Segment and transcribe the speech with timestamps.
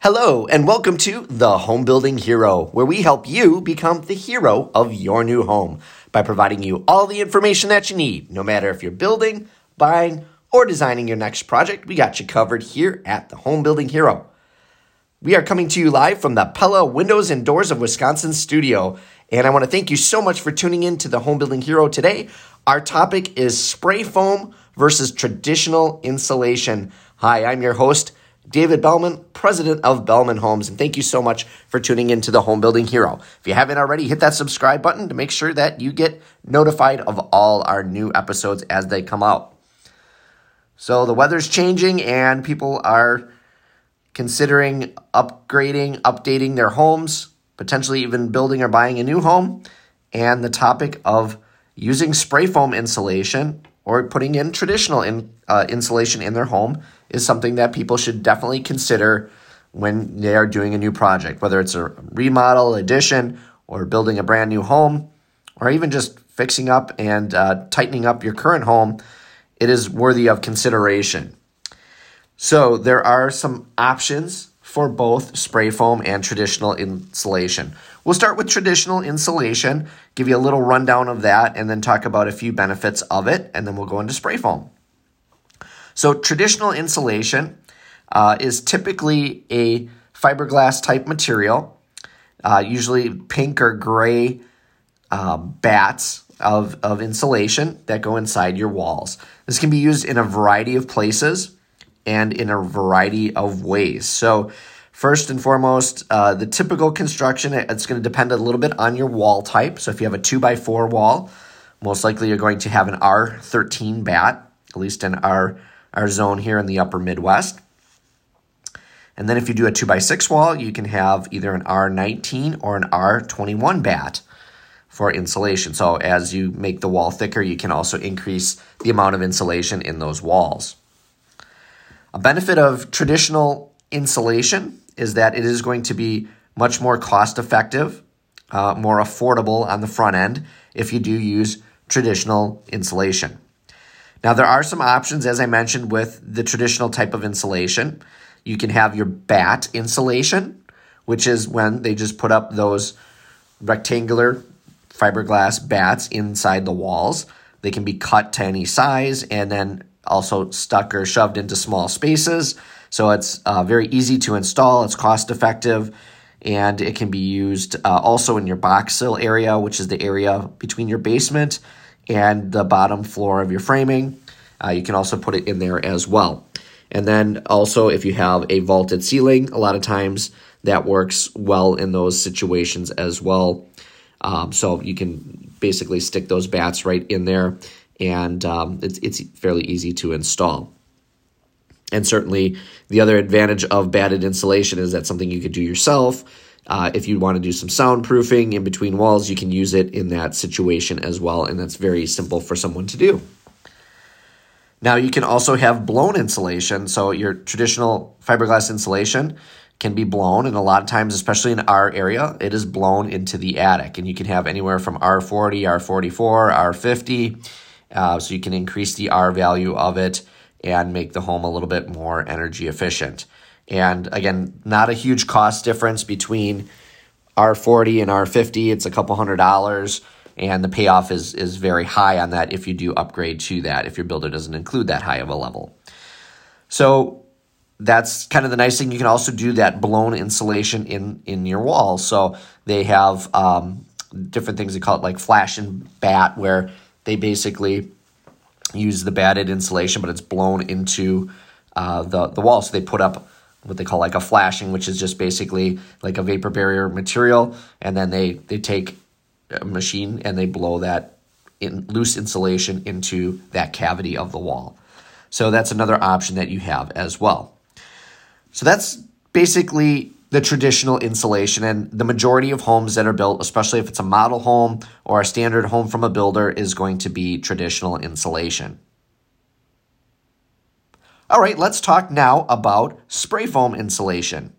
[0.00, 4.70] Hello, and welcome to The Home Building Hero, where we help you become the hero
[4.72, 5.80] of your new home
[6.12, 8.30] by providing you all the information that you need.
[8.30, 12.62] No matter if you're building, buying, or designing your next project, we got you covered
[12.62, 14.28] here at The Home Building Hero.
[15.20, 19.00] We are coming to you live from the Pella Windows and Doors of Wisconsin studio,
[19.32, 21.62] and I want to thank you so much for tuning in to The Home Building
[21.62, 22.28] Hero today.
[22.68, 26.92] Our topic is spray foam versus traditional insulation.
[27.16, 28.12] Hi, I'm your host.
[28.48, 32.30] David Bellman, president of Bellman Homes, and thank you so much for tuning in to
[32.30, 33.18] the Home Building Hero.
[33.40, 37.00] If you haven't already, hit that subscribe button to make sure that you get notified
[37.00, 39.54] of all our new episodes as they come out.
[40.76, 43.30] So the weather's changing and people are
[44.14, 49.62] considering upgrading, updating their homes, potentially even building or buying a new home,
[50.12, 51.36] and the topic of
[51.74, 57.24] using spray foam insulation or putting in traditional in, uh, insulation in their home is
[57.24, 59.30] something that people should definitely consider
[59.72, 64.22] when they are doing a new project, whether it's a remodel, addition, or building a
[64.22, 65.10] brand new home,
[65.56, 68.98] or even just fixing up and uh, tightening up your current home.
[69.56, 71.36] It is worthy of consideration.
[72.36, 77.72] So, there are some options for both spray foam and traditional insulation.
[78.04, 82.04] We'll start with traditional insulation, give you a little rundown of that, and then talk
[82.04, 84.70] about a few benefits of it, and then we'll go into spray foam.
[85.98, 87.58] So, traditional insulation
[88.12, 91.76] uh, is typically a fiberglass type material,
[92.44, 94.38] uh, usually pink or gray
[95.10, 99.18] uh, batts of, of insulation that go inside your walls.
[99.46, 101.56] This can be used in a variety of places
[102.06, 104.06] and in a variety of ways.
[104.06, 104.52] So,
[104.92, 108.94] first and foremost, uh, the typical construction, it's going to depend a little bit on
[108.94, 109.80] your wall type.
[109.80, 111.28] So, if you have a 2x4 wall,
[111.82, 115.58] most likely you're going to have an R13 batt, at least in our
[115.94, 117.60] our zone here in the upper Midwest.
[119.16, 122.76] And then if you do a 2x6 wall, you can have either an R19 or
[122.76, 124.20] an R21 batt
[124.88, 125.74] for insulation.
[125.74, 129.82] So as you make the wall thicker, you can also increase the amount of insulation
[129.82, 130.76] in those walls.
[132.14, 137.38] A benefit of traditional insulation is that it is going to be much more cost
[137.38, 138.02] effective,
[138.50, 143.38] uh, more affordable on the front end if you do use traditional insulation.
[144.24, 148.02] Now, there are some options, as I mentioned, with the traditional type of insulation.
[148.44, 150.64] You can have your batt insulation,
[151.04, 152.94] which is when they just put up those
[153.60, 154.42] rectangular
[154.90, 157.26] fiberglass batts inside the walls.
[157.62, 161.88] They can be cut to any size and then also stuck or shoved into small
[161.88, 162.56] spaces.
[162.90, 165.94] So it's uh, very easy to install, it's cost effective,
[166.42, 170.00] and it can be used uh, also in your box sill area, which is the
[170.00, 171.60] area between your basement
[172.08, 174.20] and the bottom floor of your framing.
[174.62, 176.46] Uh, you can also put it in there as well.
[176.90, 180.30] And then also, if you have a vaulted ceiling, a lot of times
[180.64, 183.66] that works well in those situations as well.
[184.20, 187.58] Um, so you can basically stick those batts right in there,
[188.00, 190.72] and um, it's, it's fairly easy to install.
[191.92, 192.56] And certainly,
[192.88, 196.24] the other advantage of batted insulation is that something you could do yourself.
[196.68, 199.94] Uh, if you want to do some soundproofing in between walls, you can use it
[199.94, 203.22] in that situation as well, and that's very simple for someone to do.
[204.80, 206.86] Now, you can also have blown insulation.
[206.86, 209.36] So, your traditional fiberglass insulation
[209.80, 213.10] can be blown, and a lot of times, especially in our area, it is blown
[213.10, 213.98] into the attic.
[213.98, 217.50] And you can have anywhere from R40, R44, R50.
[217.90, 220.22] Uh, so, you can increase the R value of it
[220.62, 223.24] and make the home a little bit more energy efficient.
[223.68, 226.68] And again, not a huge cost difference between
[227.36, 228.72] R40 and R50.
[228.72, 230.00] It's a couple hundred dollars,
[230.36, 233.86] and the payoff is is very high on that if you do upgrade to that.
[233.86, 235.76] If your builder doesn't include that high of a level,
[236.68, 237.26] so
[237.78, 238.90] that's kind of the nice thing.
[238.90, 242.06] You can also do that blown insulation in in your walls.
[242.06, 243.86] So they have um,
[244.30, 246.70] different things they call it like flash and batt, where
[247.04, 247.90] they basically
[248.74, 251.30] use the batted insulation, but it's blown into
[251.76, 252.62] uh, the the wall.
[252.62, 253.28] So they put up
[253.62, 257.56] what they call like a flashing, which is just basically like a vapor barrier material,
[257.80, 258.96] and then they they take
[259.50, 261.18] a machine and they blow that
[261.60, 264.78] in loose insulation into that cavity of the wall.
[265.30, 267.54] So that's another option that you have as well.
[268.52, 268.96] So that's
[269.32, 273.98] basically the traditional insulation and the majority of homes that are built, especially if it's
[273.98, 277.96] a model home or a standard home from a builder, is going to be traditional
[277.96, 278.78] insulation.
[281.30, 284.54] All right, let's talk now about spray foam insulation.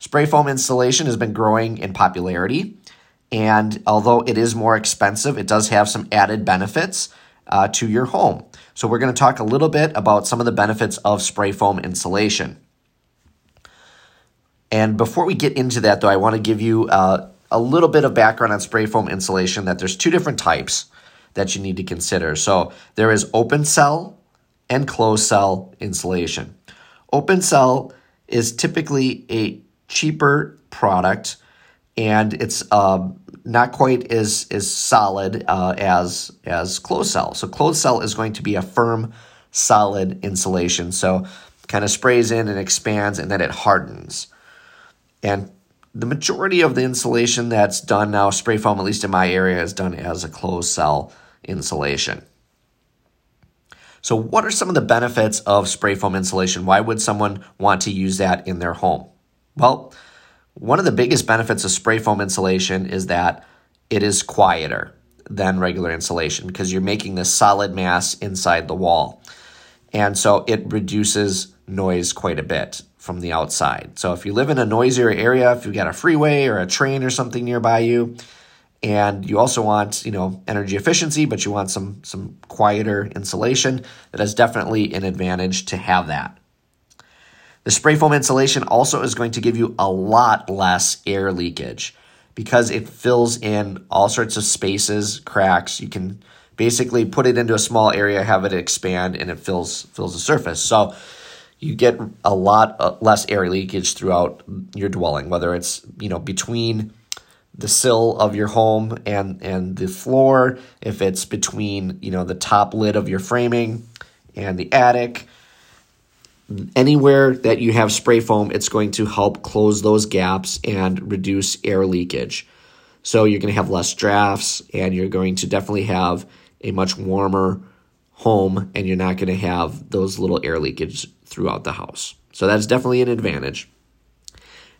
[0.00, 2.76] Spray foam insulation has been growing in popularity,
[3.30, 7.10] and although it is more expensive, it does have some added benefits
[7.46, 8.44] uh, to your home.
[8.74, 11.52] So, we're going to talk a little bit about some of the benefits of spray
[11.52, 12.58] foam insulation.
[14.72, 17.88] And before we get into that, though, I want to give you uh, a little
[17.88, 20.86] bit of background on spray foam insulation that there's two different types
[21.34, 22.34] that you need to consider.
[22.34, 24.15] So there is open cell
[24.68, 26.54] and closed cell insulation.
[27.12, 27.92] Open cell
[28.28, 31.36] is typically a cheaper product
[31.96, 37.34] and it's um, not quite as, as solid uh, as, as closed cell.
[37.34, 39.12] So closed cell is going to be a firm,
[39.50, 40.92] solid insulation.
[40.92, 41.26] So
[41.68, 44.28] kind of sprays in and expands and then it hardens.
[45.22, 45.50] And
[45.94, 49.62] the majority of the insulation that's done now, spray foam, at least in my area,
[49.62, 52.22] is done as a closed cell insulation.
[54.06, 56.64] So, what are some of the benefits of spray foam insulation?
[56.64, 59.06] Why would someone want to use that in their home?
[59.56, 59.92] Well,
[60.54, 63.44] one of the biggest benefits of spray foam insulation is that
[63.90, 64.94] it is quieter
[65.28, 69.24] than regular insulation because you're making this solid mass inside the wall.
[69.92, 73.98] And so it reduces noise quite a bit from the outside.
[73.98, 76.66] So if you live in a noisier area, if you've got a freeway or a
[76.68, 78.16] train or something nearby you,
[78.82, 83.84] and you also want, you know, energy efficiency, but you want some some quieter insulation,
[84.12, 86.38] that is definitely an advantage to have that.
[87.64, 91.96] The spray foam insulation also is going to give you a lot less air leakage
[92.34, 95.80] because it fills in all sorts of spaces, cracks.
[95.80, 96.22] You can
[96.56, 100.20] basically put it into a small area, have it expand, and it fills fills the
[100.20, 100.62] surface.
[100.62, 100.94] So
[101.58, 104.42] you get a lot uh, less air leakage throughout
[104.74, 106.92] your dwelling, whether it's you know between
[107.58, 112.34] the sill of your home and and the floor, if it's between you know the
[112.34, 113.88] top lid of your framing
[114.34, 115.26] and the attic.
[116.76, 121.58] Anywhere that you have spray foam, it's going to help close those gaps and reduce
[121.64, 122.46] air leakage.
[123.02, 126.24] So you're going to have less drafts and you're going to definitely have
[126.60, 127.60] a much warmer
[128.12, 132.14] home and you're not going to have those little air leakage throughout the house.
[132.32, 133.68] So that's definitely an advantage.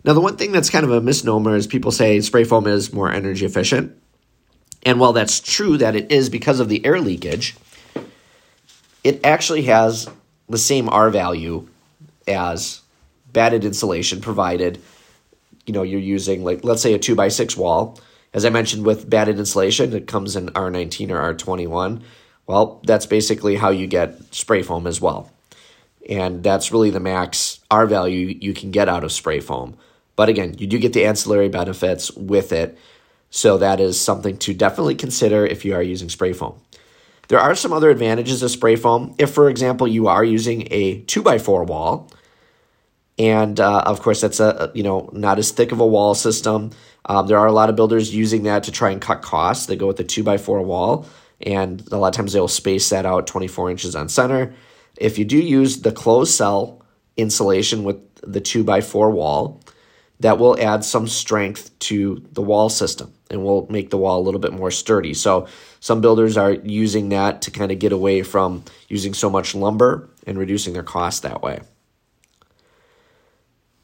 [0.06, 2.92] Now, the one thing that's kind of a misnomer is people say spray foam is
[2.92, 4.00] more energy efficient.
[4.84, 7.56] And while that's true that it is because of the air leakage,
[9.02, 10.08] it actually has
[10.48, 11.68] the same R value
[12.28, 12.82] as
[13.32, 14.80] batted insulation provided
[15.66, 18.00] you know you're using like let's say a 2 by 6 wall
[18.32, 22.02] as i mentioned with batted insulation it comes in r19 or r21
[22.46, 25.30] well, that's basically how you get spray foam as well.
[26.08, 29.76] And that's really the max R value you can get out of spray foam.
[30.16, 32.78] But again, you do get the ancillary benefits with it.
[33.30, 36.60] So that is something to definitely consider if you are using spray foam.
[37.28, 39.14] There are some other advantages of spray foam.
[39.18, 42.10] If, for example, you are using a 2x4 wall,
[43.18, 46.70] and uh, of course, that's a you know not as thick of a wall system.
[47.06, 49.66] Um, there are a lot of builders using that to try and cut costs.
[49.66, 51.06] They go with the 2x4 wall
[51.40, 54.54] and a lot of times they will space that out 24 inches on center.
[54.96, 56.82] If you do use the closed cell
[57.16, 59.60] insulation with the 2x4 wall,
[60.20, 64.24] that will add some strength to the wall system and will make the wall a
[64.24, 65.14] little bit more sturdy.
[65.14, 65.46] So
[65.80, 70.08] some builders are using that to kind of get away from using so much lumber
[70.26, 71.60] and reducing their cost that way.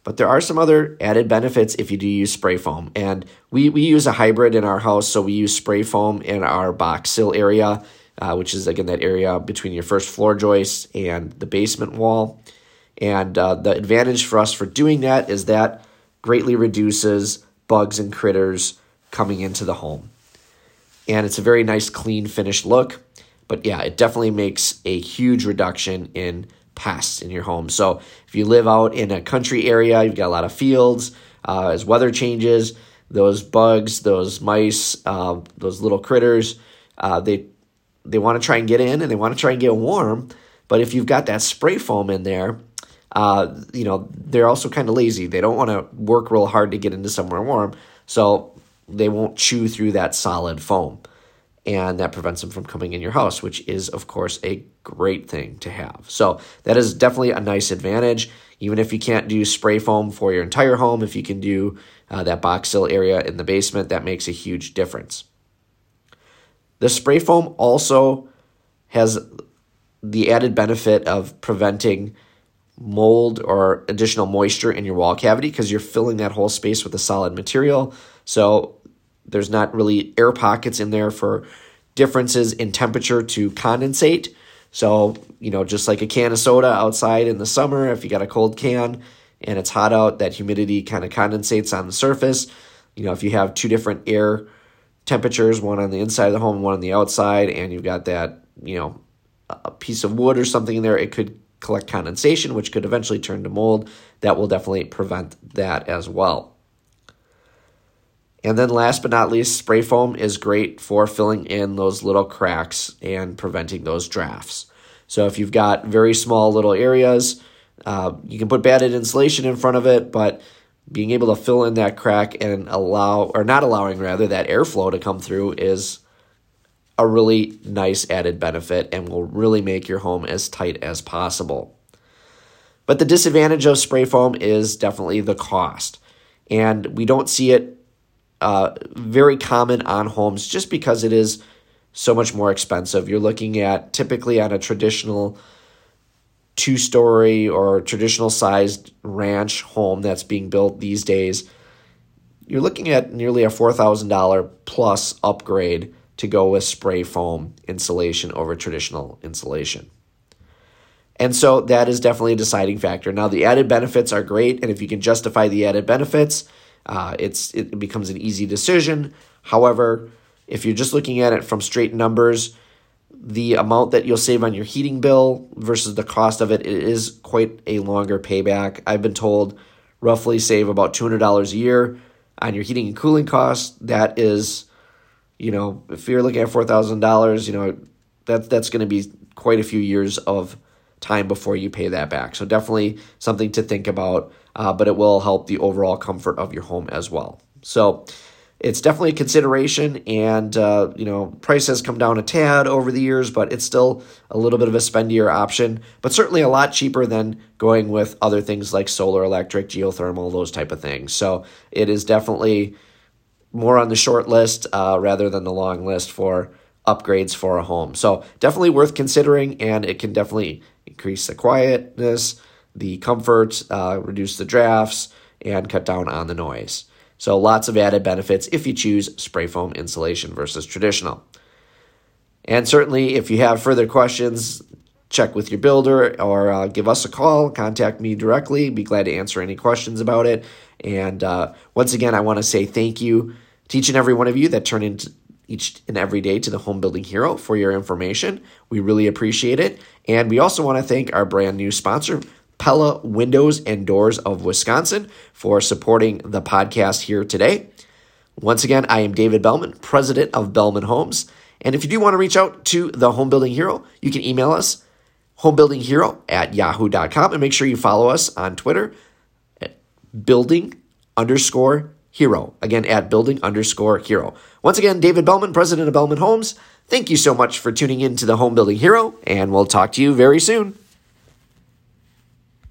[0.04, 2.90] But there are some other added benefits if you do use spray foam.
[2.96, 6.42] And we, we use a hybrid in our house, so we use spray foam in
[6.42, 7.84] our box sill area,
[8.20, 12.42] uh, which is again that area between your first floor joist and the basement wall.
[12.98, 15.84] And uh, the advantage for us for doing that is that
[16.22, 18.78] greatly reduces bugs and critters
[19.10, 20.10] coming into the home.
[21.08, 23.00] And it's a very nice, clean, finished look.
[23.48, 27.68] But yeah, it definitely makes a huge reduction in pests in your home.
[27.68, 31.12] So if you live out in a country area, you've got a lot of fields.
[31.44, 32.72] Uh, as weather changes,
[33.10, 36.58] those bugs, those mice, uh, those little critters,
[36.98, 37.46] uh, they
[38.04, 40.28] they want to try and get in and they want to try and get warm.
[40.68, 42.58] But if you've got that spray foam in there,
[43.12, 45.26] uh, you know they're also kind of lazy.
[45.26, 47.74] They don't want to work real hard to get into somewhere warm,
[48.06, 48.54] so
[48.88, 50.98] they won't chew through that solid foam
[51.64, 55.28] and that prevents them from coming in your house, which is, of course, a great
[55.28, 56.04] thing to have.
[56.08, 58.30] So, that is definitely a nice advantage.
[58.58, 61.78] Even if you can't do spray foam for your entire home, if you can do
[62.10, 65.24] uh, that box sill area in the basement, that makes a huge difference.
[66.80, 68.28] The spray foam also
[68.88, 69.24] has
[70.02, 72.16] the added benefit of preventing
[72.82, 76.94] mold or additional moisture in your wall cavity because you're filling that whole space with
[76.94, 77.94] a solid material.
[78.24, 78.76] So
[79.24, 81.46] there's not really air pockets in there for
[81.94, 84.34] differences in temperature to condensate.
[84.72, 88.10] So, you know, just like a can of soda outside in the summer, if you
[88.10, 89.02] got a cold can
[89.40, 92.46] and it's hot out, that humidity kind of condensates on the surface.
[92.96, 94.46] You know, if you have two different air
[95.04, 98.06] temperatures, one on the inside of the home, one on the outside, and you've got
[98.06, 99.00] that, you know,
[99.50, 103.18] a piece of wood or something in there, it could collect condensation, which could eventually
[103.18, 103.88] turn to mold.
[104.20, 106.56] That will definitely prevent that as well.
[108.44, 112.24] And then last but not least, spray foam is great for filling in those little
[112.24, 114.66] cracks and preventing those drafts.
[115.06, 117.40] So if you've got very small little areas,
[117.86, 120.42] uh, you can put batted insulation in front of it, but
[120.90, 124.90] being able to fill in that crack and allow, or not allowing rather, that airflow
[124.90, 126.00] to come through is
[126.98, 131.78] a really nice added benefit and will really make your home as tight as possible.
[132.86, 136.00] But the disadvantage of spray foam is definitely the cost.
[136.50, 137.78] And we don't see it
[138.40, 141.42] uh, very common on homes just because it is
[141.92, 143.08] so much more expensive.
[143.08, 145.38] You're looking at typically on a traditional
[146.56, 151.48] two story or traditional sized ranch home that's being built these days,
[152.46, 158.54] you're looking at nearly a $4,000 plus upgrade to go with spray foam insulation over
[158.54, 159.90] traditional insulation.
[161.16, 163.10] And so that is definitely a deciding factor.
[163.10, 166.44] Now, the added benefits are great, and if you can justify the added benefits,
[166.86, 169.12] uh, it's it becomes an easy decision.
[169.42, 170.10] However,
[170.46, 172.56] if you're just looking at it from straight numbers,
[173.10, 176.84] the amount that you'll save on your heating bill versus the cost of it, it
[176.84, 178.80] is quite a longer payback.
[178.86, 179.58] I've been told
[180.00, 181.98] roughly save about $200 a year
[182.40, 183.76] on your heating and cooling costs.
[183.80, 184.66] That is,
[185.42, 187.76] you know, if you're looking at $4,000, you know,
[188.26, 190.56] that, that's going to be quite a few years of
[191.00, 192.36] time before you pay that back.
[192.36, 196.52] So definitely something to think about, uh, but it will help the overall comfort of
[196.52, 197.40] your home as well.
[197.62, 198.06] So
[198.60, 202.92] it's definitely a consideration, and uh, you know, price has come down a tad over
[202.92, 206.48] the years, but it's still a little bit of a spendier option, but certainly a
[206.48, 211.12] lot cheaper than going with other things like solar, electric, geothermal, those type of things.
[211.12, 212.76] So it is definitely
[213.52, 216.50] more on the short list uh, rather than the long list for
[216.86, 217.94] upgrades for a home.
[217.94, 222.40] So definitely worth considering, and it can definitely increase the quietness,
[222.74, 226.84] the comfort, uh, reduce the drafts, and cut down on the noise.
[227.18, 231.22] So lots of added benefits if you choose spray foam insulation versus traditional.
[232.44, 234.60] And certainly, if you have further questions,
[235.08, 237.50] check with your builder or uh, give us a call.
[237.50, 238.70] Contact me directly.
[238.70, 240.44] Be glad to answer any questions about it.
[240.80, 243.34] And uh, once again, I want to say thank you
[243.68, 245.12] to each and every one of you that turn into
[245.48, 248.40] each and every day to the Home Building Hero for your information.
[248.70, 249.80] We really appreciate it.
[250.08, 252.20] And we also want to thank our brand new sponsor,
[252.58, 257.68] Pella Windows and Doors of Wisconsin for supporting the podcast here today.
[258.40, 261.30] Once again, I am David Bellman, president of Bellman Homes.
[261.60, 264.22] And if you do want to reach out to the Home Building Hero, you can
[264.22, 264.84] email us
[265.40, 268.94] homebuildinghero at yahoo.com and make sure you follow us on Twitter
[269.60, 269.78] at
[270.24, 270.80] building
[271.16, 272.54] underscore hero.
[272.62, 274.34] Again, at building underscore hero.
[274.62, 276.54] Once again, David Bellman, president of Bellman Homes.
[276.86, 279.92] Thank you so much for tuning in to the Home Building Hero, and we'll talk
[279.92, 280.78] to you very soon.